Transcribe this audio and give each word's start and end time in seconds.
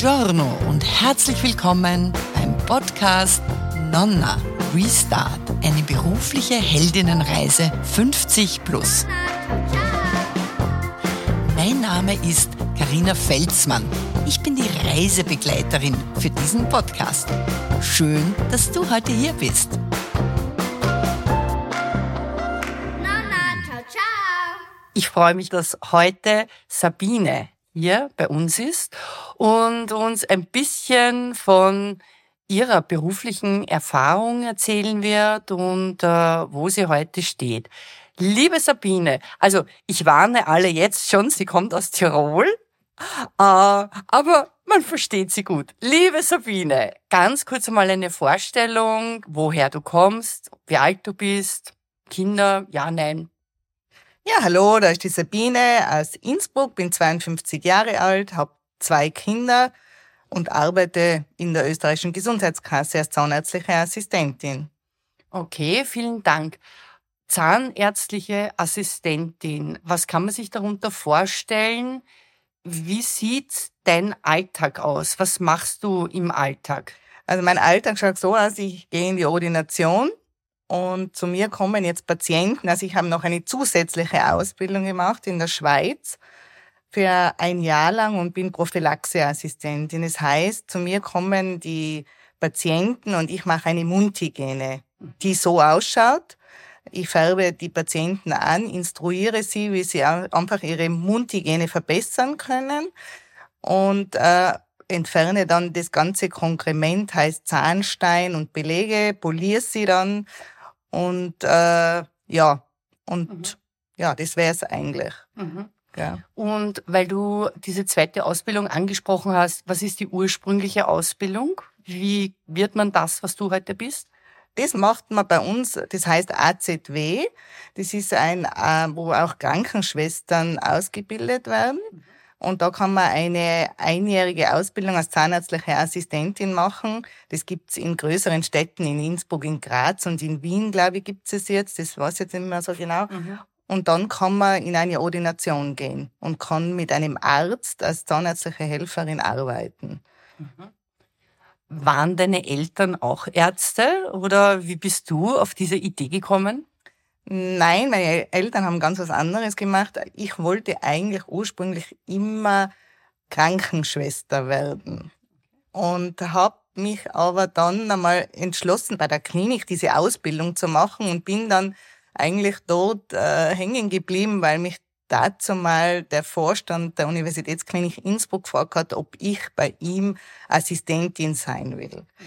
Buongiorno 0.00 0.56
und 0.66 0.82
herzlich 0.82 1.42
willkommen 1.42 2.14
beim 2.34 2.56
Podcast 2.64 3.42
Nonna 3.90 4.38
Restart, 4.74 5.38
eine 5.62 5.82
berufliche 5.82 6.54
Heldinnenreise 6.54 7.70
50 7.82 8.64
plus. 8.64 9.04
Mein 11.54 11.82
Name 11.82 12.14
ist 12.26 12.50
Karina 12.78 13.14
Felsmann. 13.14 13.84
Ich 14.26 14.40
bin 14.40 14.56
die 14.56 14.70
Reisebegleiterin 14.88 15.94
für 16.18 16.30
diesen 16.30 16.66
Podcast. 16.70 17.28
Schön, 17.82 18.34
dass 18.50 18.72
du 18.72 18.88
heute 18.90 19.12
hier 19.12 19.34
bist. 19.34 19.78
Ich 24.94 25.08
freue 25.08 25.34
mich, 25.34 25.50
dass 25.50 25.76
heute 25.92 26.46
Sabine 26.68 27.50
hier 27.72 28.10
bei 28.16 28.28
uns 28.28 28.58
ist 28.58 28.96
und 29.36 29.92
uns 29.92 30.24
ein 30.24 30.44
bisschen 30.46 31.34
von 31.34 31.98
ihrer 32.48 32.82
beruflichen 32.82 33.66
Erfahrung 33.68 34.42
erzählen 34.42 35.02
wird 35.02 35.52
und 35.52 36.02
äh, 36.02 36.06
wo 36.06 36.68
sie 36.68 36.86
heute 36.86 37.22
steht. 37.22 37.68
Liebe 38.18 38.58
Sabine, 38.60 39.20
also 39.38 39.64
ich 39.86 40.04
warne 40.04 40.46
alle 40.48 40.68
jetzt 40.68 41.08
schon, 41.08 41.30
sie 41.30 41.46
kommt 41.46 41.72
aus 41.72 41.90
Tirol, 41.90 42.46
äh, 42.98 43.22
aber 43.38 44.52
man 44.66 44.82
versteht 44.82 45.30
sie 45.30 45.44
gut. 45.44 45.74
Liebe 45.80 46.22
Sabine, 46.22 46.92
ganz 47.08 47.44
kurz 47.44 47.68
einmal 47.68 47.88
eine 47.88 48.10
Vorstellung, 48.10 49.24
woher 49.28 49.70
du 49.70 49.80
kommst, 49.80 50.50
wie 50.66 50.76
alt 50.76 51.06
du 51.06 51.14
bist, 51.14 51.74
Kinder, 52.10 52.66
ja, 52.70 52.90
nein, 52.90 53.30
ja, 54.30 54.44
hallo, 54.44 54.78
da 54.78 54.90
ist 54.90 55.02
die 55.02 55.08
Sabine 55.08 55.86
aus 55.90 56.14
Innsbruck, 56.14 56.74
bin 56.74 56.92
52 56.92 57.64
Jahre 57.64 58.00
alt, 58.00 58.34
habe 58.34 58.52
zwei 58.78 59.10
Kinder 59.10 59.72
und 60.28 60.52
arbeite 60.52 61.24
in 61.36 61.52
der 61.52 61.68
österreichischen 61.68 62.12
Gesundheitskasse 62.12 62.98
als 62.98 63.10
zahnärztliche 63.10 63.72
Assistentin. 63.74 64.70
Okay, 65.30 65.84
vielen 65.84 66.22
Dank. 66.22 66.58
Zahnärztliche 67.28 68.50
Assistentin, 68.56 69.78
was 69.82 70.06
kann 70.06 70.24
man 70.24 70.34
sich 70.34 70.50
darunter 70.50 70.90
vorstellen? 70.90 72.02
Wie 72.62 73.02
sieht 73.02 73.70
dein 73.84 74.14
Alltag 74.22 74.78
aus? 74.78 75.18
Was 75.18 75.40
machst 75.40 75.82
du 75.82 76.06
im 76.06 76.30
Alltag? 76.30 76.92
Also 77.26 77.42
mein 77.42 77.58
Alltag 77.58 77.98
schaut 77.98 78.18
so 78.18 78.36
aus, 78.36 78.58
ich 78.58 78.90
gehe 78.90 79.08
in 79.08 79.16
die 79.16 79.26
Ordination, 79.26 80.10
und 80.70 81.16
zu 81.16 81.26
mir 81.26 81.48
kommen 81.48 81.84
jetzt 81.84 82.06
Patienten, 82.06 82.68
also 82.68 82.86
ich 82.86 82.94
habe 82.94 83.08
noch 83.08 83.24
eine 83.24 83.44
zusätzliche 83.44 84.32
Ausbildung 84.32 84.84
gemacht 84.84 85.26
in 85.26 85.40
der 85.40 85.48
Schweiz 85.48 86.16
für 86.92 87.32
ein 87.38 87.60
Jahr 87.60 87.90
lang 87.90 88.16
und 88.16 88.34
bin 88.34 88.52
Prophylaxeassistentin. 88.52 90.02
Das 90.02 90.20
heißt, 90.20 90.70
zu 90.70 90.78
mir 90.78 91.00
kommen 91.00 91.58
die 91.58 92.04
Patienten 92.38 93.16
und 93.16 93.32
ich 93.32 93.46
mache 93.46 93.68
eine 93.68 93.84
Mundhygiene, 93.84 94.84
die 95.22 95.34
so 95.34 95.60
ausschaut. 95.60 96.36
Ich 96.92 97.08
färbe 97.08 97.52
die 97.52 97.68
Patienten 97.68 98.32
an, 98.32 98.70
instruiere 98.70 99.42
sie, 99.42 99.72
wie 99.72 99.82
sie 99.82 100.04
einfach 100.04 100.62
ihre 100.62 100.88
Mundhygiene 100.88 101.66
verbessern 101.66 102.36
können 102.36 102.90
und 103.60 104.14
äh, 104.14 104.52
entferne 104.86 105.48
dann 105.48 105.72
das 105.72 105.90
ganze 105.90 106.28
Konkrement, 106.28 107.12
heißt 107.12 107.48
Zahnstein 107.48 108.36
und 108.36 108.52
Belege, 108.52 109.14
poliere 109.14 109.60
sie 109.60 109.84
dann 109.84 110.26
und 110.90 111.42
äh, 111.42 112.02
ja, 112.26 112.62
und 113.06 113.30
mhm. 113.30 113.42
ja, 113.96 114.14
das 114.14 114.36
wäre 114.36 114.52
es 114.52 114.62
eigentlich. 114.62 115.14
Mhm. 115.34 115.68
Ja. 115.96 116.18
Und 116.34 116.82
weil 116.86 117.08
du 117.08 117.48
diese 117.56 117.84
zweite 117.84 118.24
Ausbildung 118.24 118.68
angesprochen 118.68 119.32
hast, 119.32 119.62
was 119.66 119.82
ist 119.82 120.00
die 120.00 120.06
ursprüngliche 120.06 120.86
Ausbildung? 120.86 121.60
Wie 121.84 122.34
wird 122.46 122.76
man 122.76 122.92
das, 122.92 123.22
was 123.22 123.34
du 123.34 123.50
heute 123.50 123.74
bist? 123.74 124.08
Das 124.54 124.74
macht 124.74 125.10
man 125.10 125.26
bei 125.26 125.40
uns, 125.40 125.78
das 125.88 126.06
heißt 126.06 126.32
AZW. 126.34 127.26
Das 127.74 127.94
ist 127.94 128.12
ein, 128.12 128.44
äh, 128.44 128.88
wo 128.94 129.12
auch 129.12 129.38
Krankenschwestern 129.38 130.58
ausgebildet 130.58 131.46
werden. 131.46 131.80
Mhm. 131.90 132.02
Und 132.40 132.62
da 132.62 132.70
kann 132.70 132.94
man 132.94 133.10
eine 133.10 133.68
einjährige 133.76 134.54
Ausbildung 134.54 134.96
als 134.96 135.10
zahnärztliche 135.10 135.76
Assistentin 135.76 136.54
machen. 136.54 137.06
Das 137.28 137.44
gibt's 137.44 137.76
in 137.76 137.98
größeren 137.98 138.42
Städten, 138.42 138.86
in 138.86 138.98
Innsbruck, 138.98 139.44
in 139.44 139.60
Graz 139.60 140.06
und 140.06 140.22
in 140.22 140.42
Wien, 140.42 140.72
glaube 140.72 140.98
ich, 140.98 141.04
gibt's 141.04 141.34
es 141.34 141.48
jetzt. 141.48 141.78
Das 141.78 141.98
weiß 141.98 142.14
ich 142.14 142.20
jetzt 142.20 142.32
nicht 142.32 142.46
mehr 142.46 142.62
so 142.62 142.72
genau. 142.72 143.06
Mhm. 143.06 143.38
Und 143.68 143.88
dann 143.88 144.08
kann 144.08 144.38
man 144.38 144.62
in 144.62 144.74
eine 144.74 145.00
Ordination 145.00 145.76
gehen 145.76 146.10
und 146.18 146.40
kann 146.40 146.74
mit 146.74 146.90
einem 146.92 147.18
Arzt 147.20 147.82
als 147.82 148.06
zahnärztliche 148.06 148.64
Helferin 148.64 149.20
arbeiten. 149.20 150.00
Mhm. 150.38 150.70
Waren 151.68 152.16
deine 152.16 152.48
Eltern 152.48 152.96
auch 152.96 153.28
Ärzte 153.30 154.10
oder 154.12 154.66
wie 154.66 154.76
bist 154.76 155.10
du 155.10 155.38
auf 155.38 155.54
diese 155.54 155.76
Idee 155.76 156.08
gekommen? 156.08 156.66
Nein, 157.32 157.90
meine 157.90 158.32
Eltern 158.32 158.64
haben 158.64 158.80
ganz 158.80 158.98
was 158.98 159.08
anderes 159.08 159.54
gemacht. 159.54 160.00
Ich 160.14 160.40
wollte 160.40 160.82
eigentlich 160.82 161.28
ursprünglich 161.28 161.96
immer 162.04 162.72
Krankenschwester 163.30 164.48
werden 164.48 165.12
und 165.70 166.20
habe 166.20 166.56
mich 166.74 167.14
aber 167.14 167.46
dann 167.46 167.88
einmal 167.88 168.28
entschlossen, 168.32 168.98
bei 168.98 169.06
der 169.06 169.20
Klinik 169.20 169.64
diese 169.68 169.94
Ausbildung 169.94 170.56
zu 170.56 170.66
machen 170.66 171.08
und 171.08 171.24
bin 171.24 171.48
dann 171.48 171.76
eigentlich 172.14 172.56
dort 172.66 173.12
äh, 173.12 173.54
hängen 173.54 173.90
geblieben, 173.90 174.42
weil 174.42 174.58
mich 174.58 174.78
dazu 175.06 175.54
mal 175.54 176.02
der 176.02 176.24
Vorstand 176.24 176.98
der 176.98 177.06
Universitätsklinik 177.06 178.04
Innsbruck 178.04 178.42
gefragt 178.42 178.74
hat, 178.74 178.92
ob 178.92 179.14
ich 179.20 179.38
bei 179.54 179.76
ihm 179.78 180.16
Assistentin 180.48 181.36
sein 181.36 181.78
will. 181.78 181.94
Mhm. 182.18 182.26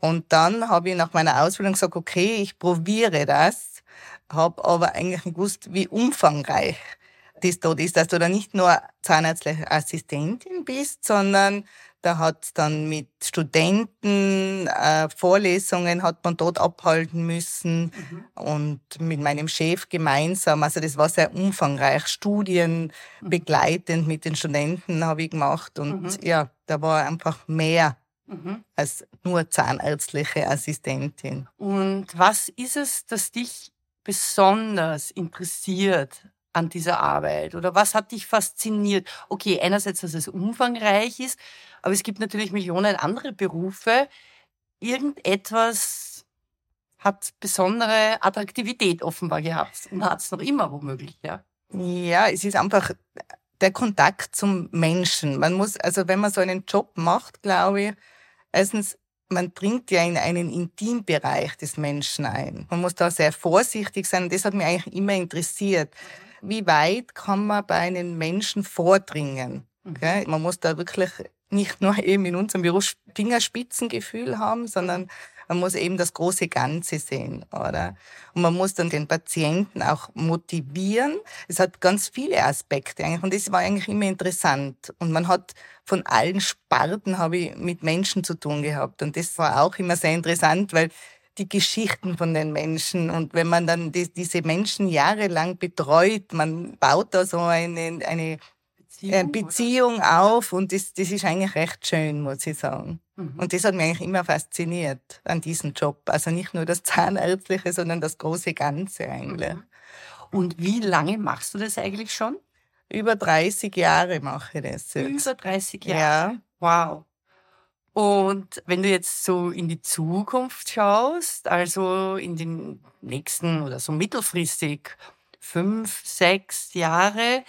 Und 0.00 0.32
dann 0.32 0.68
habe 0.68 0.90
ich 0.90 0.96
nach 0.96 1.12
meiner 1.12 1.44
Ausbildung 1.44 1.74
gesagt, 1.74 1.94
okay, 1.94 2.34
ich 2.42 2.58
probiere 2.58 3.24
das 3.24 3.71
habe 4.32 4.64
aber 4.64 4.94
eigentlich 4.94 5.22
gewusst, 5.22 5.72
wie 5.72 5.88
umfangreich 5.88 6.76
das 7.42 7.60
dort 7.60 7.80
ist, 7.80 7.96
dass 7.96 8.08
du 8.08 8.18
da 8.18 8.28
nicht 8.28 8.54
nur 8.54 8.80
zahnärztliche 9.02 9.70
Assistentin 9.70 10.64
bist, 10.64 11.04
sondern 11.04 11.64
da 12.02 12.18
hat 12.18 12.50
dann 12.54 12.88
mit 12.88 13.08
Studenten 13.22 14.66
äh, 14.66 15.08
Vorlesungen 15.16 16.02
hat 16.02 16.24
man 16.24 16.36
dort 16.36 16.60
abhalten 16.60 17.24
müssen 17.24 17.92
mhm. 18.10 18.24
und 18.34 18.80
mit 18.98 19.20
meinem 19.20 19.46
Chef 19.46 19.88
gemeinsam. 19.88 20.64
Also 20.64 20.80
das 20.80 20.96
war 20.96 21.08
sehr 21.08 21.32
umfangreich. 21.32 22.08
Studien 22.08 22.92
mhm. 23.20 23.30
begleitend 23.30 24.08
mit 24.08 24.24
den 24.24 24.34
Studenten 24.34 25.04
habe 25.04 25.22
ich 25.22 25.30
gemacht 25.30 25.78
und 25.78 26.02
mhm. 26.02 26.10
ja, 26.22 26.50
da 26.66 26.82
war 26.82 27.06
einfach 27.06 27.46
mehr 27.46 27.96
mhm. 28.26 28.64
als 28.74 29.06
nur 29.22 29.48
zahnärztliche 29.48 30.48
Assistentin. 30.48 31.48
Und 31.56 32.06
was 32.18 32.48
ist 32.48 32.76
es, 32.76 33.06
das 33.06 33.30
dich 33.30 33.70
besonders 34.04 35.10
interessiert 35.10 36.26
an 36.52 36.68
dieser 36.68 37.00
Arbeit? 37.00 37.54
Oder 37.54 37.74
was 37.74 37.94
hat 37.94 38.12
dich 38.12 38.26
fasziniert? 38.26 39.08
Okay, 39.28 39.60
einerseits, 39.60 40.00
dass 40.00 40.14
es 40.14 40.28
umfangreich 40.28 41.20
ist, 41.20 41.38
aber 41.82 41.94
es 41.94 42.02
gibt 42.02 42.20
natürlich 42.20 42.52
Millionen 42.52 42.96
andere 42.96 43.32
Berufe. 43.32 44.08
Irgendetwas 44.80 46.26
hat 46.98 47.32
besondere 47.40 48.22
Attraktivität 48.22 49.02
offenbar 49.02 49.42
gehabt 49.42 49.88
und 49.90 50.04
hat 50.04 50.20
es 50.20 50.30
noch 50.30 50.40
immer 50.40 50.70
womöglich, 50.70 51.18
ja? 51.22 51.44
Ja, 51.72 52.28
es 52.28 52.44
ist 52.44 52.56
einfach 52.56 52.92
der 53.60 53.72
Kontakt 53.72 54.36
zum 54.36 54.68
Menschen. 54.72 55.38
Man 55.38 55.54
muss, 55.54 55.76
also 55.78 56.06
wenn 56.08 56.20
man 56.20 56.32
so 56.32 56.40
einen 56.40 56.64
Job 56.66 56.92
macht, 56.96 57.42
glaube 57.42 57.82
ich, 57.82 57.92
erstens 58.52 58.98
man 59.32 59.52
dringt 59.54 59.90
ja 59.90 60.04
in 60.04 60.16
einen 60.16 60.50
Intimbereich 60.50 61.56
des 61.56 61.76
Menschen 61.76 62.24
ein. 62.24 62.66
Man 62.70 62.80
muss 62.80 62.94
da 62.94 63.10
sehr 63.10 63.32
vorsichtig 63.32 64.06
sein. 64.06 64.24
Und 64.24 64.32
das 64.32 64.44
hat 64.44 64.54
mich 64.54 64.66
eigentlich 64.66 64.94
immer 64.94 65.14
interessiert. 65.14 65.94
Wie 66.40 66.66
weit 66.66 67.14
kann 67.14 67.46
man 67.46 67.66
bei 67.66 67.76
einem 67.76 68.18
Menschen 68.18 68.64
vordringen? 68.64 69.66
Okay? 69.88 70.24
Man 70.26 70.42
muss 70.42 70.60
da 70.60 70.76
wirklich 70.76 71.10
nicht 71.50 71.80
nur 71.80 71.98
eben 71.98 72.24
in 72.24 72.36
unserem 72.36 72.62
Beruf 72.62 72.94
Fingerspitzengefühl 73.14 74.38
haben, 74.38 74.66
sondern 74.66 75.08
man 75.52 75.60
muss 75.60 75.74
eben 75.74 75.98
das 75.98 76.14
große 76.14 76.48
Ganze 76.48 76.98
sehen, 76.98 77.44
oder? 77.52 77.94
Und 78.32 78.40
man 78.40 78.54
muss 78.54 78.72
dann 78.72 78.88
den 78.88 79.06
Patienten 79.06 79.82
auch 79.82 80.08
motivieren. 80.14 81.18
Es 81.46 81.60
hat 81.60 81.80
ganz 81.80 82.08
viele 82.08 82.42
Aspekte 82.42 83.04
eigentlich 83.04 83.22
und 83.22 83.34
das 83.34 83.52
war 83.52 83.60
eigentlich 83.60 83.88
immer 83.88 84.06
interessant. 84.06 84.94
Und 84.98 85.12
man 85.12 85.28
hat 85.28 85.52
von 85.84 86.06
allen 86.06 86.40
Sparten 86.40 87.18
habe 87.18 87.36
ich 87.36 87.56
mit 87.56 87.82
Menschen 87.82 88.24
zu 88.24 88.34
tun 88.34 88.62
gehabt 88.62 89.02
und 89.02 89.14
das 89.14 89.36
war 89.36 89.62
auch 89.62 89.76
immer 89.76 89.96
sehr 89.96 90.14
interessant, 90.14 90.72
weil 90.72 90.88
die 91.36 91.48
Geschichten 91.48 92.16
von 92.16 92.32
den 92.32 92.52
Menschen. 92.52 93.10
Und 93.10 93.34
wenn 93.34 93.46
man 93.46 93.66
dann 93.66 93.92
die, 93.92 94.10
diese 94.10 94.40
Menschen 94.42 94.88
jahrelang 94.88 95.58
betreut, 95.58 96.32
man 96.32 96.78
baut 96.78 97.12
da 97.14 97.26
so 97.26 97.40
eine, 97.40 98.00
eine 98.06 98.38
Beziehung, 99.02 99.32
Beziehung 99.32 100.00
auf 100.00 100.52
und 100.52 100.72
das, 100.72 100.94
das 100.94 101.10
ist 101.10 101.24
eigentlich 101.24 101.54
recht 101.54 101.86
schön, 101.86 102.20
muss 102.22 102.46
ich 102.46 102.58
sagen. 102.58 103.00
Mhm. 103.16 103.34
Und 103.36 103.52
das 103.52 103.64
hat 103.64 103.74
mich 103.74 103.84
eigentlich 103.84 104.08
immer 104.08 104.24
fasziniert 104.24 105.20
an 105.24 105.40
diesem 105.40 105.72
Job. 105.72 106.02
Also 106.06 106.30
nicht 106.30 106.54
nur 106.54 106.64
das 106.64 106.82
Zahnärztliche, 106.82 107.72
sondern 107.72 108.00
das 108.00 108.18
große 108.18 108.54
Ganze 108.54 109.08
eigentlich. 109.08 109.54
Mhm. 109.54 109.64
Und 110.30 110.56
wie 110.58 110.80
lange 110.80 111.18
machst 111.18 111.54
du 111.54 111.58
das 111.58 111.76
eigentlich 111.78 112.14
schon? 112.14 112.38
Über 112.88 113.16
30 113.16 113.74
Jahre 113.76 114.20
mache 114.20 114.58
ich 114.58 114.64
das. 114.64 114.94
Jetzt. 114.94 115.26
Über 115.26 115.34
30 115.34 115.84
Jahre? 115.84 116.00
Ja. 116.00 116.36
Wow. 116.60 117.04
Und 117.92 118.62
wenn 118.66 118.82
du 118.82 118.88
jetzt 118.88 119.24
so 119.24 119.50
in 119.50 119.68
die 119.68 119.82
Zukunft 119.82 120.70
schaust, 120.70 121.48
also 121.48 122.16
in 122.16 122.36
den 122.36 122.82
nächsten 123.02 123.62
oder 123.62 123.78
so 123.80 123.92
mittelfristig 123.92 124.96
fünf, 125.38 126.02
sechs 126.06 126.72
Jahre, 126.72 127.44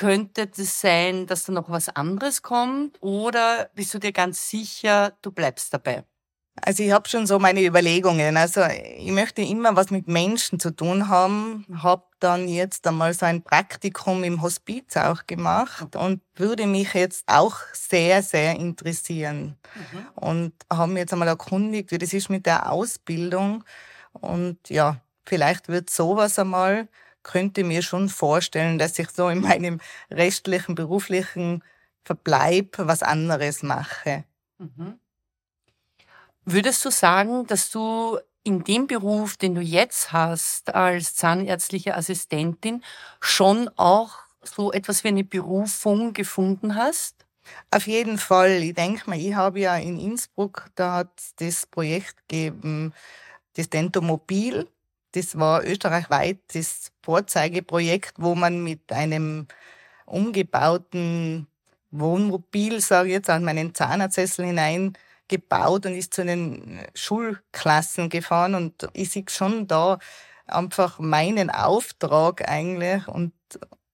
könnte 0.00 0.48
es 0.56 0.80
sein, 0.80 1.26
dass 1.26 1.44
da 1.44 1.52
noch 1.52 1.68
was 1.68 1.90
anderes 1.90 2.40
kommt 2.40 2.96
oder 3.02 3.68
bist 3.74 3.92
du 3.92 3.98
dir 3.98 4.12
ganz 4.12 4.48
sicher, 4.48 5.12
du 5.20 5.30
bleibst 5.30 5.74
dabei? 5.74 6.04
Also 6.62 6.82
ich 6.82 6.90
habe 6.90 7.06
schon 7.06 7.26
so 7.26 7.38
meine 7.38 7.62
Überlegungen. 7.62 8.38
Also 8.38 8.62
ich 8.62 9.12
möchte 9.12 9.42
immer 9.42 9.76
was 9.76 9.90
mit 9.90 10.08
Menschen 10.08 10.58
zu 10.58 10.70
tun 10.70 11.08
haben. 11.08 11.66
Habe 11.82 12.04
dann 12.18 12.48
jetzt 12.48 12.86
einmal 12.86 13.12
so 13.12 13.26
ein 13.26 13.42
Praktikum 13.42 14.24
im 14.24 14.40
Hospiz 14.40 14.96
auch 14.96 15.26
gemacht 15.26 15.94
und 15.94 16.22
würde 16.34 16.66
mich 16.66 16.94
jetzt 16.94 17.24
auch 17.26 17.56
sehr, 17.74 18.22
sehr 18.22 18.56
interessieren. 18.56 19.58
Mhm. 19.74 20.06
Und 20.14 20.52
habe 20.72 20.92
mir 20.92 21.00
jetzt 21.00 21.12
einmal 21.12 21.28
erkundigt, 21.28 21.92
wie 21.92 21.98
das 21.98 22.14
ist 22.14 22.30
mit 22.30 22.46
der 22.46 22.72
Ausbildung. 22.72 23.64
Und 24.12 24.56
ja, 24.70 24.96
vielleicht 25.26 25.68
wird 25.68 25.90
sowas 25.90 26.38
einmal, 26.38 26.88
könnte 27.22 27.64
mir 27.64 27.82
schon 27.82 28.08
vorstellen, 28.08 28.78
dass 28.78 28.98
ich 28.98 29.10
so 29.10 29.28
in 29.28 29.40
meinem 29.40 29.80
restlichen 30.10 30.74
beruflichen 30.74 31.62
Verbleib 32.04 32.76
was 32.78 33.02
anderes 33.02 33.62
mache. 33.62 34.24
Mhm. 34.58 34.98
Würdest 36.44 36.84
du 36.84 36.90
sagen, 36.90 37.46
dass 37.46 37.70
du 37.70 38.18
in 38.42 38.64
dem 38.64 38.86
Beruf, 38.86 39.36
den 39.36 39.54
du 39.54 39.60
jetzt 39.60 40.12
hast 40.12 40.74
als 40.74 41.14
zahnärztliche 41.14 41.94
Assistentin, 41.94 42.82
schon 43.20 43.68
auch 43.76 44.14
so 44.42 44.72
etwas 44.72 45.04
wie 45.04 45.08
eine 45.08 45.24
Berufung 45.24 46.14
gefunden 46.14 46.74
hast? 46.74 47.26
Auf 47.70 47.86
jeden 47.86 48.18
Fall. 48.18 48.62
Ich 48.62 48.74
denke 48.74 49.08
mal, 49.08 49.18
ich 49.18 49.34
habe 49.34 49.60
ja 49.60 49.76
in 49.76 49.98
Innsbruck, 49.98 50.70
da 50.74 50.94
hat 50.94 51.10
das 51.36 51.66
Projekt 51.66 52.16
gegeben, 52.28 52.94
das 53.54 53.68
Dentomobil. 53.68 54.66
Das 55.12 55.38
war 55.38 55.64
österreichweit 55.64 56.38
das 56.52 56.92
Vorzeigeprojekt, 57.02 58.14
wo 58.18 58.34
man 58.34 58.62
mit 58.62 58.92
einem 58.92 59.48
umgebauten 60.06 61.46
Wohnmobil, 61.90 62.80
sage 62.80 63.08
ich 63.08 63.14
jetzt, 63.14 63.30
an 63.30 63.44
meinen 63.44 63.74
Zahnarztsessel 63.74 64.46
hinein 64.46 64.94
gebaut 65.28 65.86
und 65.86 65.94
ist 65.94 66.14
zu 66.14 66.24
den 66.24 66.80
Schulklassen 66.94 68.08
gefahren 68.08 68.54
und 68.54 68.88
ich 68.92 69.10
sehe 69.10 69.24
schon 69.28 69.66
da 69.66 69.98
einfach 70.46 70.98
meinen 70.98 71.50
Auftrag 71.50 72.48
eigentlich 72.48 73.06
und 73.06 73.32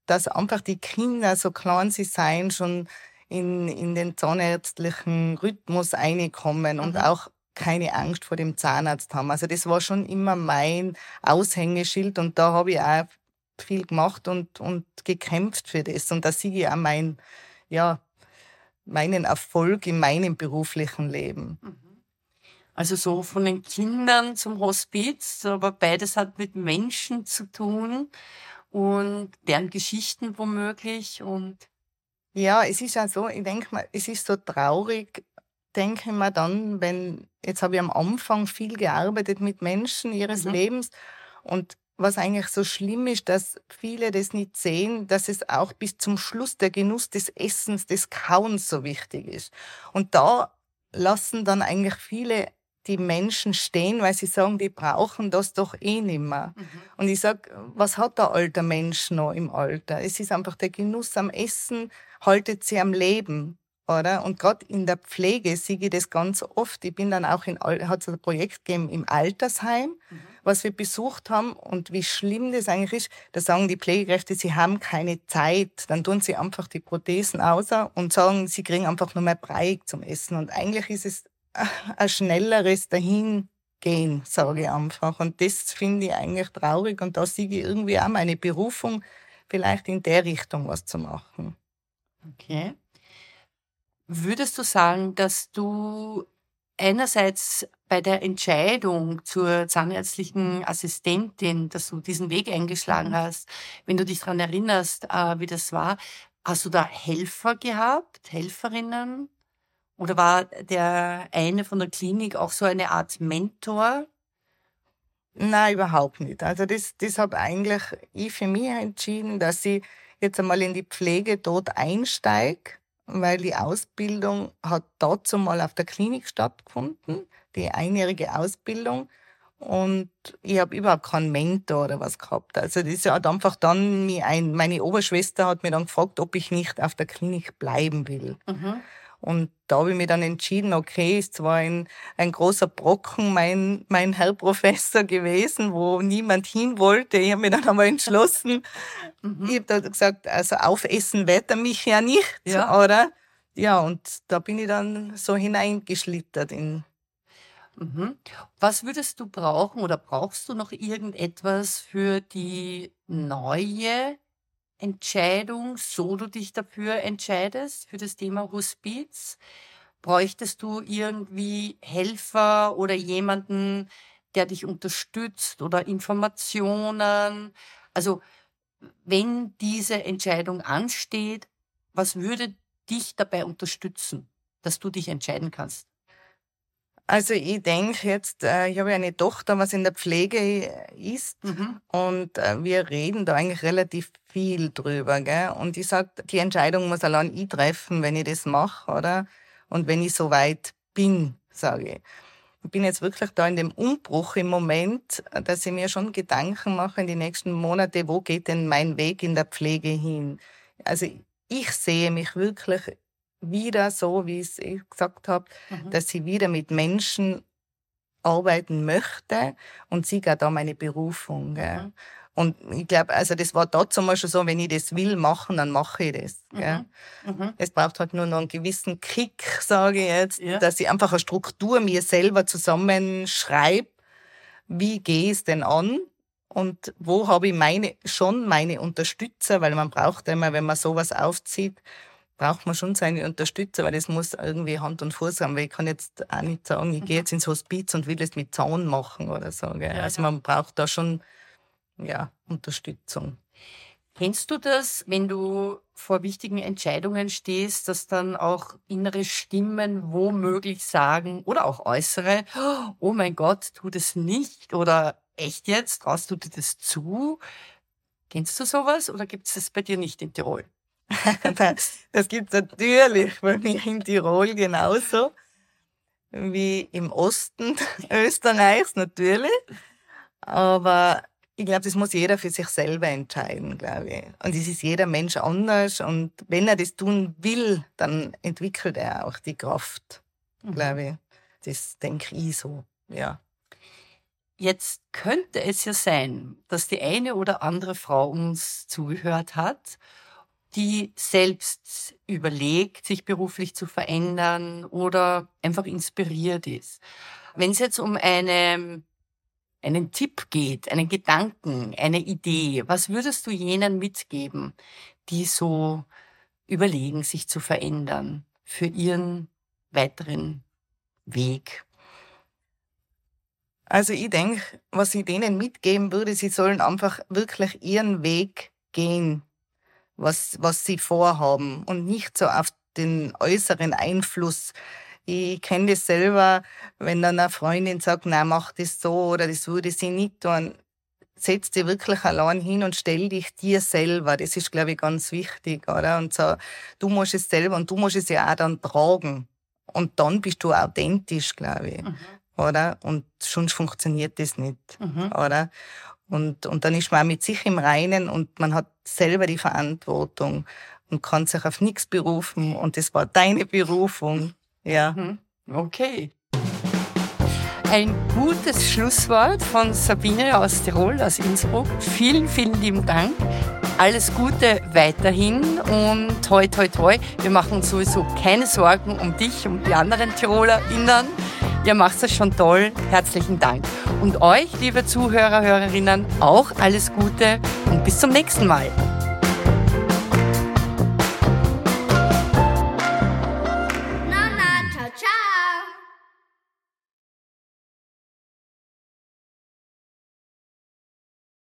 dass 0.07 0.29
einfach 0.29 0.61
die 0.61 0.79
Kinder, 0.79 1.37
so 1.37 1.51
klein 1.51 1.91
sie 1.91 2.05
sein, 2.05 2.51
schon 2.51 2.89
in, 3.29 3.69
in 3.69 3.95
den 3.95 4.17
zahnärztlichen 4.17 5.37
Rhythmus 5.39 5.95
reinkommen 5.95 6.81
und 6.81 6.95
mhm. 6.95 7.01
auch 7.01 7.29
keine 7.57 7.95
Angst 7.95 8.25
vor 8.25 8.37
dem 8.37 8.57
Zahnarzt 8.57 9.13
haben. 9.15 9.33
Also 9.33 9.49
das 9.49 9.67
war 9.67 9.81
schon 9.81 10.07
immer 10.07 10.37
mein 10.37 10.97
Aushängeschild 11.23 12.21
und 12.21 12.39
da 12.39 12.53
habe 12.53 12.73
ich 12.73 12.81
auch 12.81 13.07
viel 13.59 13.85
gemacht 13.85 14.29
und, 14.29 14.61
und 14.61 14.85
gekämpft 15.05 15.69
für 15.69 15.83
das. 15.83 16.13
Und 16.13 16.25
da 16.25 16.31
sehe 16.31 16.53
ich 16.53 16.69
auch 16.69 16.77
mein, 16.77 17.17
ja, 17.69 18.01
meinen 18.85 19.25
Erfolg 19.25 19.87
in 19.89 19.99
meinem 19.99 20.37
beruflichen 20.37 21.11
Leben. 21.11 21.59
Mhm. 21.61 22.03
Also 22.75 22.95
so 22.95 23.23
von 23.23 23.47
den 23.47 23.63
Kindern 23.63 24.37
zum 24.37 24.61
Hospiz, 24.61 25.45
aber 25.47 25.73
beides 25.73 26.17
hat 26.17 26.39
mit 26.39 26.55
Menschen 26.57 27.25
zu 27.25 27.51
tun 27.51 28.11
und 28.71 29.31
deren 29.49 29.71
Geschichten 29.71 30.37
womöglich 30.37 31.23
und 31.23 31.57
ja, 32.35 32.65
es 32.65 32.83
ist 32.83 32.97
ja 32.97 33.09
so, 33.09 33.29
ich 33.29 33.43
denke 33.43 33.69
mal, 33.71 33.89
es 33.93 34.09
ist 34.09 34.27
so 34.27 34.37
traurig, 34.37 35.25
denke 35.77 36.11
ich 36.11 36.17
mir 36.17 36.31
dann, 36.31 36.81
wenn, 36.81 37.29
jetzt 37.45 37.63
habe 37.63 37.75
ich 37.75 37.81
am 37.81 37.91
Anfang 37.91 38.47
viel 38.47 38.77
gearbeitet 38.77 39.41
mit 39.41 39.63
Menschen 39.63 40.13
ihres 40.13 40.45
mhm. 40.45 40.53
Lebens 40.53 40.91
und 41.43 41.77
was 41.99 42.19
eigentlich 42.19 42.49
so 42.49 42.63
schlimm 42.63 43.07
ist, 43.07 43.29
dass 43.29 43.57
viele 43.69 44.11
das 44.11 44.33
nicht 44.33 44.57
sehen, 44.57 45.07
dass 45.07 45.29
es 45.29 45.49
auch 45.49 45.73
bis 45.73 45.97
zum 45.97 46.19
Schluss 46.19 46.59
der 46.59 46.71
Genuss 46.71 47.09
des 47.09 47.31
Essens, 47.31 47.87
des 47.87 48.11
Kauens 48.11 48.69
so 48.69 48.85
wichtig 48.85 49.27
ist. 49.27 49.53
Und 49.93 50.15
da 50.15 50.53
lassen 50.93 51.45
dann 51.45 51.63
eigentlich 51.63 51.95
viele 51.95 52.49
die 52.87 52.99
Menschen 52.99 53.53
stehen, 53.53 54.01
weil 54.01 54.15
sie 54.15 54.27
sagen, 54.27 54.59
die 54.59 54.69
brauchen 54.69 55.31
das 55.31 55.53
doch 55.53 55.75
eh 55.81 56.01
nimmer. 56.01 56.55
Mhm. 56.57 56.83
Und 56.99 57.09
ich 57.09 57.21
sag, 57.21 57.51
was 57.75 57.99
hat 57.99 58.19
der 58.19 58.33
alte 58.33 58.63
Mensch 58.63 59.11
noch 59.11 59.33
im 59.33 59.51
Alter? 59.51 60.01
Es 60.01 60.21
ist 60.21 60.31
einfach 60.31 60.55
der 60.55 60.71
Genuss 60.71 61.17
am 61.17 61.31
Essen, 61.31 61.91
haltet 62.21 62.63
sie 62.63 62.79
am 62.79 62.93
Leben 62.93 63.59
oder? 63.89 64.25
Und 64.25 64.39
gerade 64.39 64.67
in 64.67 64.87
der 64.87 64.97
Pflege 64.97 65.57
sehe 65.57 65.79
ich 65.81 65.91
das 65.91 66.11
ganz 66.11 66.43
oft. 66.43 66.85
Ich 66.85 66.95
bin 66.95 67.11
dann 67.11 67.25
auch 67.25 67.47
in, 67.47 67.59
hat 67.59 68.03
es 68.03 68.09
ein 68.09 68.19
Projekt 68.19 68.65
gegeben 68.65 68.89
im 68.89 69.09
Altersheim, 69.09 69.91
mhm. 70.11 70.21
was 70.43 70.65
wir 70.65 70.73
besucht 70.73 71.31
haben 71.31 71.53
und 71.53 71.93
wie 71.93 72.03
schlimm 72.03 72.53
das 72.53 72.69
eigentlich 72.69 73.05
ist. 73.05 73.11
Da 73.33 73.41
sagen 73.41 73.69
die 73.69 73.77
Pflegekräfte, 73.77 74.35
sie 74.35 74.55
haben 74.55 74.81
keine 74.81 75.25
Zeit. 75.27 75.85
Dann 75.89 76.03
tun 76.03 76.21
sie 76.21 76.37
einfach 76.37 76.67
die 76.69 76.81
Prothesen 76.81 77.41
aus 77.41 77.69
und 77.95 78.13
sagen, 78.13 78.49
sie 78.49 78.63
kriegen 78.63 78.87
einfach 78.87 79.15
nur 79.15 79.23
mehr 79.23 79.37
Brei 79.37 79.79
zum 79.85 80.03
Essen. 80.03 80.37
Und 80.37 80.51
eigentlich 80.51 80.91
ist 80.91 81.07
es 81.07 81.25
ein 81.97 82.09
schnelleres 82.09 82.89
Dahingehen, 82.89 84.23
sage 84.25 84.63
ich 84.63 84.71
einfach. 84.71 85.21
Und 85.21 85.41
das 85.41 85.73
finde 85.73 86.07
ich 86.07 86.15
eigentlich 86.15 86.49
traurig 86.49 87.01
und 87.03 87.17
da 87.17 87.25
sehe 87.25 87.47
ich 87.47 87.65
irgendwie 87.65 88.01
auch 88.01 88.09
meine 88.09 88.37
Berufung, 88.37 89.05
vielleicht 89.49 89.87
in 89.87 90.03
der 90.03 90.25
Richtung 90.25 90.67
was 90.67 90.85
zu 90.85 90.99
machen. 90.99 91.57
Okay. 92.35 92.75
Würdest 94.09 94.57
du 94.57 94.63
sagen, 94.63 95.15
dass 95.17 95.51
du 95.51 96.25
einerseits 96.79 97.67
bei 97.89 98.01
der 98.01 98.23
Entscheidung 98.23 99.25
zur 99.25 99.67
zahnärztlichen 99.69 100.65
Assistentin, 100.65 101.69
dass 101.69 101.89
du 101.89 102.01
diesen 102.01 102.31
Weg 102.31 102.49
eingeschlagen 102.49 103.11
mhm. 103.11 103.15
hast, 103.15 103.49
wenn 103.87 103.97
du 103.97 104.05
dich 104.05 104.21
daran 104.21 104.41
erinnerst, 104.41 105.05
äh, 105.05 105.39
wie 105.41 105.47
das 105.47 105.73
war, 105.73 105.97
hast 106.45 106.65
du 106.65 106.71
da 106.71 106.85
Helfer 106.85 107.57
gehabt, 107.57 108.33
Helferinnen? 108.33 109.29
Oder 109.97 110.17
war 110.17 110.45
der 110.45 111.29
eine 111.33 111.65
von 111.65 111.79
der 111.79 111.91
Klinik 111.91 112.37
auch 112.37 112.53
so 112.53 112.65
eine 112.67 112.91
Art 112.91 113.21
Mentor? 113.21 114.07
Nein, 115.35 115.75
überhaupt 115.75 116.21
nicht. 116.21 116.43
Also 116.43 116.67
das, 116.67 116.97
das 116.99 117.19
habe 117.19 117.37
eigentlich 117.39 117.83
ich 118.13 118.33
für 118.33 118.47
mich 118.47 118.69
entschieden, 118.69 119.39
dass 119.41 119.65
ich 119.65 119.85
jetzt 120.21 120.39
einmal 120.39 120.63
in 120.63 120.75
die 120.75 120.83
Pflege 120.83 121.39
dort 121.39 121.77
einsteige 121.77 122.73
weil 123.07 123.39
die 123.39 123.55
Ausbildung 123.55 124.51
hat 124.63 124.85
dazu 124.99 125.39
mal 125.39 125.61
auf 125.61 125.75
der 125.75 125.85
Klinik 125.85 126.29
stattgefunden, 126.29 127.27
die 127.55 127.71
einjährige 127.71 128.37
Ausbildung. 128.37 129.09
Und 129.59 130.11
ich 130.43 130.59
habe 130.59 130.77
überhaupt 130.77 131.07
keinen 131.07 131.33
Mentor 131.33 131.85
oder 131.85 131.99
was 131.99 132.19
gehabt. 132.19 132.59
Also 132.59 132.83
das 132.83 133.07
hat 133.07 133.27
einfach 133.27 133.57
dann 133.57 134.11
ein, 134.23 134.53
meine 134.53 134.83
Oberschwester 134.83 135.47
hat 135.47 135.63
mir 135.63 135.71
dann 135.71 135.87
gefragt, 135.87 136.21
ob 136.21 136.35
ich 136.35 136.51
nicht 136.51 136.83
auf 136.83 136.95
der 136.95 137.07
Klinik 137.07 137.59
bleiben 137.59 138.07
will. 138.07 138.37
Mhm. 138.47 138.83
Und 139.21 139.51
da 139.67 139.79
habe 139.79 139.91
ich 139.91 139.97
mir 139.97 140.07
dann 140.07 140.23
entschieden, 140.23 140.73
okay, 140.73 141.19
ist 141.19 141.35
zwar 141.35 141.57
ein, 141.57 141.89
ein 142.17 142.33
großer 142.33 142.67
Brocken 142.67 143.33
mein, 143.33 143.85
mein 143.89 144.13
Herr 144.13 144.35
Professor 144.35 145.05
gewesen, 145.05 145.73
wo 145.73 146.01
niemand 146.01 146.47
hin 146.47 146.79
wollte. 146.79 147.19
Ich 147.19 147.33
habe 147.33 147.41
mir 147.41 147.51
dann 147.51 147.69
einmal 147.69 147.87
entschlossen, 147.87 148.63
mhm. 149.23 149.47
ich 149.49 149.57
habe 149.57 149.65
da 149.67 149.81
gesagt, 149.81 150.29
also 150.29 150.57
aufessen 150.57 151.27
wird 151.27 151.51
er 151.51 151.57
mich 151.57 151.85
ja 151.87 152.01
nicht, 152.01 152.41
ja. 152.45 152.83
oder? 152.83 153.11
Ja, 153.55 153.81
und 153.81 154.01
da 154.29 154.39
bin 154.39 154.59
ich 154.59 154.67
dann 154.67 155.17
so 155.17 155.35
hineingeschlittert 155.35 156.53
in. 156.53 156.85
Mhm. 157.77 158.19
Was 158.59 158.85
würdest 158.85 159.21
du 159.21 159.27
brauchen 159.27 159.83
oder 159.83 159.97
brauchst 159.97 160.49
du 160.49 160.55
noch 160.55 160.73
irgendetwas 160.73 161.79
für 161.79 162.21
die 162.21 162.93
neue 163.07 164.19
Entscheidung, 164.79 165.77
so 165.79 166.17
du 166.17 166.27
dich 166.27 166.53
dafür 166.53 166.97
entscheidest, 167.03 167.89
für 167.89 167.97
das 167.97 168.17
Thema 168.17 168.51
Hospiz? 168.53 169.39
Bräuchtest 170.03 170.63
du 170.63 170.81
irgendwie 170.83 171.79
Helfer 171.83 172.77
oder 172.79 172.95
jemanden, 172.95 173.89
der 174.35 174.47
dich 174.47 174.65
unterstützt 174.67 175.63
oder 175.63 175.87
Informationen? 175.89 177.55
Also, 177.95 178.21
wenn 179.05 179.57
diese 179.61 180.05
Entscheidung 180.05 180.61
ansteht, 180.63 181.49
was 181.95 182.17
würde 182.17 182.55
dich 182.91 183.17
dabei 183.17 183.45
unterstützen, 183.47 184.29
dass 184.63 184.79
du 184.81 184.91
dich 184.91 185.09
entscheiden 185.09 185.51
kannst? 185.53 185.89
Also 187.09 187.35
ich 187.35 187.63
denke 187.63 188.09
jetzt, 188.09 188.43
äh, 188.43 188.69
ich 188.69 188.79
habe 188.81 188.91
ja 188.91 188.97
eine 188.97 189.17
Tochter, 189.17 189.59
was 189.59 189.73
in 189.73 189.85
der 189.85 189.93
Pflege 189.93 190.39
äh, 190.39 190.71
ist 190.97 191.43
mhm. 191.45 191.81
und 191.93 192.37
äh, 192.37 192.63
wir 192.65 192.91
reden 192.91 193.25
da 193.25 193.35
eigentlich 193.35 193.63
relativ 193.63 194.11
viel 194.29 194.71
drüber. 194.71 195.21
Gell? 195.21 195.51
Und 195.51 195.77
ich 195.77 195.87
sage, 195.87 196.11
die 196.25 196.39
Entscheidung 196.39 196.89
muss 196.89 197.05
allein 197.05 197.33
ich 197.37 197.49
treffen, 197.49 198.03
wenn 198.03 198.17
ich 198.17 198.25
das 198.25 198.45
mache, 198.45 198.91
oder? 198.91 199.27
Und 199.69 199.87
wenn 199.87 200.03
ich 200.03 200.15
so 200.15 200.31
weit 200.31 200.75
bin, 200.95 201.37
sage 201.53 201.89
ich. 201.97 202.03
Ich 202.65 202.71
bin 202.73 202.83
jetzt 202.83 203.03
wirklich 203.03 203.31
da 203.31 203.47
in 203.47 203.55
dem 203.55 203.71
Umbruch 203.71 204.35
im 204.35 204.49
Moment, 204.49 205.23
dass 205.45 205.65
ich 205.65 205.73
mir 205.73 205.89
schon 205.89 206.11
Gedanken 206.11 206.75
mache 206.75 207.01
in 207.01 207.07
die 207.07 207.15
nächsten 207.15 207.53
Monate, 207.53 208.09
wo 208.09 208.21
geht 208.21 208.49
denn 208.49 208.67
mein 208.67 208.97
Weg 208.97 209.23
in 209.23 209.37
der 209.37 209.45
Pflege 209.45 209.91
hin? 209.91 210.41
Also 210.85 211.07
ich 211.49 211.71
sehe 211.71 212.11
mich 212.11 212.35
wirklich 212.35 212.83
wieder 213.41 213.91
so, 213.91 214.27
wie 214.27 214.41
ich 214.41 214.49
es 214.49 214.59
eh 214.59 214.81
gesagt 214.89 215.29
habe, 215.29 215.47
mhm. 215.71 215.91
dass 215.91 216.13
ich 216.15 216.25
wieder 216.25 216.49
mit 216.49 216.71
Menschen 216.71 217.43
arbeiten 218.23 218.85
möchte 218.85 219.55
und 219.89 220.07
sehe 220.07 220.21
da 220.21 220.51
meine 220.51 220.75
Berufung. 220.75 221.55
Mhm. 221.55 221.93
Und 222.35 222.57
ich 222.73 222.87
glaube, 222.87 223.15
also 223.15 223.35
das 223.35 223.55
war 223.55 223.65
dazu 223.65 224.03
mal 224.03 224.17
schon 224.17 224.29
so, 224.29 224.47
wenn 224.47 224.61
ich 224.61 224.69
das 224.69 224.95
will 224.95 225.17
machen, 225.17 225.57
dann 225.57 225.71
mache 225.71 226.05
ich 226.05 226.13
das. 226.13 226.45
Mhm. 226.53 226.85
Mhm. 227.25 227.55
Es 227.57 227.71
braucht 227.71 227.99
halt 227.99 228.13
nur 228.13 228.27
noch 228.27 228.39
einen 228.39 228.49
gewissen 228.49 229.01
Kick, 229.01 229.43
sage 229.61 230.01
ich 230.01 230.09
jetzt, 230.09 230.41
ja. 230.41 230.59
dass 230.59 230.79
ich 230.79 230.91
einfach 230.91 231.13
eine 231.13 231.19
Struktur 231.19 231.81
mir 231.81 232.03
selber 232.03 232.45
zusammenschreibe, 232.45 233.89
wie 234.69 234.99
gehe 234.99 235.27
ich 235.27 235.39
es 235.39 235.45
denn 235.45 235.63
an 235.63 236.01
und 236.49 236.95
wo 236.99 237.27
habe 237.27 237.49
ich 237.49 237.55
meine, 237.55 237.97
schon 238.05 238.47
meine 238.47 238.83
Unterstützer, 238.83 239.63
weil 239.63 239.75
man 239.75 239.89
braucht 239.89 240.29
immer, 240.29 240.53
wenn 240.53 240.65
man 240.65 240.77
sowas 240.77 241.13
aufzieht, 241.13 241.81
braucht 242.37 242.67
man 242.67 242.75
schon 242.75 242.95
seine 242.95 243.25
Unterstützer, 243.25 243.85
weil 243.85 243.93
das 243.93 244.09
muss 244.09 244.35
irgendwie 244.35 244.79
Hand 244.79 245.03
und 245.03 245.13
Fuß 245.13 245.41
haben. 245.41 245.57
Weil 245.57 245.65
ich 245.65 245.71
kann 245.71 245.87
jetzt 245.87 246.31
auch 246.31 246.43
nicht 246.43 246.67
sagen, 246.67 246.93
ich 246.95 247.05
gehe 247.05 247.17
jetzt 247.17 247.33
ins 247.33 247.47
Hospiz 247.47 247.95
und 247.95 248.07
will 248.07 248.21
es 248.21 248.37
mit 248.37 248.55
Zaun 248.55 248.87
machen 248.87 249.31
oder 249.31 249.51
so. 249.53 249.69
Gell? 249.71 249.97
Ja, 249.97 250.03
also 250.03 250.23
man 250.23 250.43
braucht 250.43 250.79
da 250.79 250.87
schon 250.87 251.23
ja, 251.99 252.31
Unterstützung. 252.49 253.39
Kennst 254.15 254.51
du 254.51 254.59
das, 254.59 255.05
wenn 255.07 255.29
du 255.29 255.79
vor 255.93 256.23
wichtigen 256.23 256.57
Entscheidungen 256.59 257.29
stehst, 257.29 257.89
dass 257.89 258.07
dann 258.07 258.35
auch 258.35 258.75
innere 258.87 259.25
Stimmen 259.25 260.11
womöglich 260.11 260.85
sagen 260.85 261.43
oder 261.45 261.67
auch 261.67 261.85
äußere, 261.85 262.45
oh 262.99 263.13
mein 263.13 263.37
Gott, 263.37 263.75
tu 263.75 263.91
das 263.91 264.17
nicht 264.17 264.73
oder 264.73 265.21
echt 265.37 265.69
jetzt, 265.69 266.03
traust 266.03 266.31
du 266.31 266.37
dir 266.37 266.49
das 266.49 266.79
zu? 266.79 267.41
Kennst 268.31 268.59
du 268.59 268.65
sowas 268.65 269.11
oder 269.11 269.27
gibt 269.27 269.49
es 269.49 269.55
das 269.55 269.71
bei 269.71 269.83
dir 269.83 269.99
nicht 269.99 270.23
in 270.23 270.33
Tirol? 270.33 270.65
das 272.13 272.29
gibt 272.29 272.53
es 272.53 272.61
natürlich 272.61 273.41
bei 273.41 273.59
mir 273.59 273.85
in 273.87 274.03
Tirol 274.03 274.55
genauso 274.55 275.33
wie 276.31 276.89
im 276.93 277.13
Osten 277.13 277.77
Österreichs 278.11 278.97
natürlich. 278.97 279.51
Aber 280.41 281.23
ich 281.57 281.65
glaube, 281.65 281.83
das 281.83 281.95
muss 281.95 282.13
jeder 282.13 282.39
für 282.39 282.51
sich 282.51 282.69
selber 282.69 283.09
entscheiden, 283.09 283.79
glaube 283.79 284.09
ich. 284.09 284.25
Und 284.45 284.55
es 284.55 284.69
ist 284.69 284.83
jeder 284.83 285.07
Mensch 285.07 285.37
anders. 285.37 286.01
Und 286.01 286.33
wenn 286.49 286.69
er 286.69 286.77
das 286.77 286.97
tun 286.97 287.35
will, 287.39 287.85
dann 287.97 288.37
entwickelt 288.43 288.97
er 288.97 289.27
auch 289.27 289.39
die 289.39 289.57
Kraft, 289.57 290.23
mhm. 290.63 290.75
glaube 290.75 291.03
ich. 291.03 291.15
Das 291.65 291.99
denke 291.99 292.35
ich 292.37 292.57
so, 292.57 292.85
ja. 293.09 293.41
Jetzt 294.59 295.03
könnte 295.13 295.63
es 295.63 295.85
ja 295.85 295.93
sein, 295.93 296.57
dass 296.69 296.89
die 296.89 297.01
eine 297.03 297.35
oder 297.35 297.63
andere 297.63 297.95
Frau 297.95 298.31
uns 298.31 298.87
zugehört 298.87 299.57
hat 299.57 299.99
die 300.77 301.13
selbst 301.17 302.15
überlegt, 302.27 303.07
sich 303.07 303.25
beruflich 303.25 303.75
zu 303.75 303.87
verändern 303.87 304.85
oder 304.85 305.49
einfach 305.63 305.87
inspiriert 305.87 306.67
ist. 306.67 307.01
Wenn 307.55 307.71
es 307.71 307.79
jetzt 307.79 307.99
um 307.99 308.17
eine, 308.21 309.03
einen 309.83 310.13
Tipp 310.13 310.51
geht, 310.51 310.93
einen 310.93 311.09
Gedanken, 311.09 311.95
eine 311.97 312.19
Idee, 312.19 312.85
was 312.87 313.09
würdest 313.09 313.47
du 313.47 313.51
jenen 313.51 313.99
mitgeben, 313.99 314.75
die 315.31 315.47
so 315.47 316.05
überlegen, 316.67 317.23
sich 317.23 317.49
zu 317.49 317.61
verändern 317.61 318.45
für 318.65 318.87
ihren 318.87 319.49
weiteren 319.93 320.63
Weg? 321.25 321.87
Also 323.87 324.13
ich 324.13 324.29
denke, 324.29 324.61
was 324.91 325.15
ich 325.15 325.25
denen 325.25 325.57
mitgeben 325.57 326.13
würde, 326.13 326.35
sie 326.35 326.49
sollen 326.51 326.81
einfach 326.81 327.21
wirklich 327.31 327.83
ihren 327.83 328.23
Weg 328.23 328.73
gehen, 328.93 329.46
was, 330.17 330.57
was 330.61 330.85
sie 330.85 330.99
vorhaben 330.99 331.83
und 331.85 332.07
nicht 332.07 332.37
so 332.39 332.47
auf 332.47 332.69
den 332.97 333.33
äußeren 333.41 333.93
Einfluss. 333.93 334.73
Ich 335.27 335.61
kenne 335.61 335.93
das 335.93 336.07
selber, 336.07 336.63
wenn 336.99 337.21
dann 337.21 337.39
eine 337.39 337.51
Freundin 337.51 338.01
sagt, 338.01 338.27
na 338.27 338.45
mach 338.45 338.73
das 338.73 339.01
so 339.01 339.13
oder 339.27 339.49
das 339.49 339.67
würde 339.67 339.91
sie 339.91 340.11
nicht 340.11 340.41
tun. 340.41 340.75
Setz 341.39 341.71
dich 341.71 341.87
wirklich 341.87 342.25
allein 342.25 342.61
hin 342.61 342.83
und 342.83 342.97
stell 342.97 343.29
dich 343.29 343.55
dir 343.57 343.81
selber. 343.81 344.37
Das 344.37 344.57
ist, 344.57 344.73
glaube 344.73 344.93
ich, 344.93 344.99
ganz 344.99 345.33
wichtig, 345.33 345.87
oder? 345.89 346.17
Und 346.17 346.33
so, 346.33 346.55
du 346.99 347.09
musst 347.09 347.35
es 347.35 347.49
selber 347.51 347.77
und 347.77 347.91
du 347.91 347.97
musst 347.97 348.17
es 348.17 348.29
ja 348.31 348.51
auch 348.51 348.55
dann 348.55 348.81
tragen. 348.81 349.47
Und 349.93 350.19
dann 350.19 350.41
bist 350.41 350.65
du 350.65 350.73
authentisch, 350.73 351.55
glaube 351.55 351.89
ich. 351.89 352.03
Mhm. 352.03 352.17
Oder? 352.57 352.99
Und 353.03 353.27
sonst 353.43 353.75
funktioniert 353.75 354.39
das 354.39 354.57
nicht, 354.57 354.79
mhm. 354.99 355.31
oder? 355.33 355.71
Und, 356.29 356.67
und 356.67 356.85
dann 356.85 356.95
ist 356.95 357.13
man 357.13 357.23
auch 357.23 357.27
mit 357.27 357.43
sich 357.43 357.65
im 357.67 357.79
Reinen 357.79 358.29
und 358.29 358.59
man 358.59 358.75
hat 358.75 358.87
selber 359.05 359.47
die 359.47 359.59
Verantwortung 359.59 360.67
und 361.11 361.23
kann 361.23 361.47
sich 361.47 361.65
auf 361.65 361.81
nichts 361.81 362.07
berufen. 362.07 362.75
Und 362.75 362.97
das 362.97 363.15
war 363.15 363.27
deine 363.27 363.65
Berufung. 363.65 364.55
Ja. 364.83 365.13
Mhm. 365.13 365.39
Okay. 365.73 366.31
Ein 367.91 368.13
gutes 368.35 368.91
Schlusswort 368.91 369.63
von 369.63 369.95
Sabine 369.95 370.59
aus 370.59 370.83
Tirol, 370.83 371.21
aus 371.23 371.39
Innsbruck. 371.39 371.87
Vielen, 372.01 372.49
vielen 372.49 372.81
lieben 372.81 373.07
Dank. 373.07 373.33
Alles 373.97 374.35
Gute 374.35 374.83
weiterhin 374.93 375.63
und 375.81 376.45
toi, 376.45 376.67
toi, 376.67 376.89
toi. 376.89 377.17
Wir 377.41 377.51
machen 377.51 377.79
uns 377.79 377.91
sowieso 377.91 378.27
keine 378.43 378.67
Sorgen 378.67 379.19
um 379.19 379.37
dich 379.37 379.67
und 379.67 379.87
die 379.87 379.95
anderen 379.95 380.35
TirolerInnen. 380.35 381.27
Ihr 381.87 381.95
macht 381.95 382.21
es 382.21 382.35
schon 382.35 382.55
toll. 382.55 382.91
Herzlichen 383.11 383.61
Dank. 383.61 383.85
Und 384.21 384.43
euch, 384.43 384.67
liebe 384.81 385.07
Zuhörer, 385.07 385.63
Hörerinnen, 385.63 386.27
auch 386.41 386.73
alles 386.81 387.13
Gute 387.13 387.61
und 387.93 388.03
bis 388.03 388.19
zum 388.19 388.31
nächsten 388.31 388.67
Mal. 388.67 388.91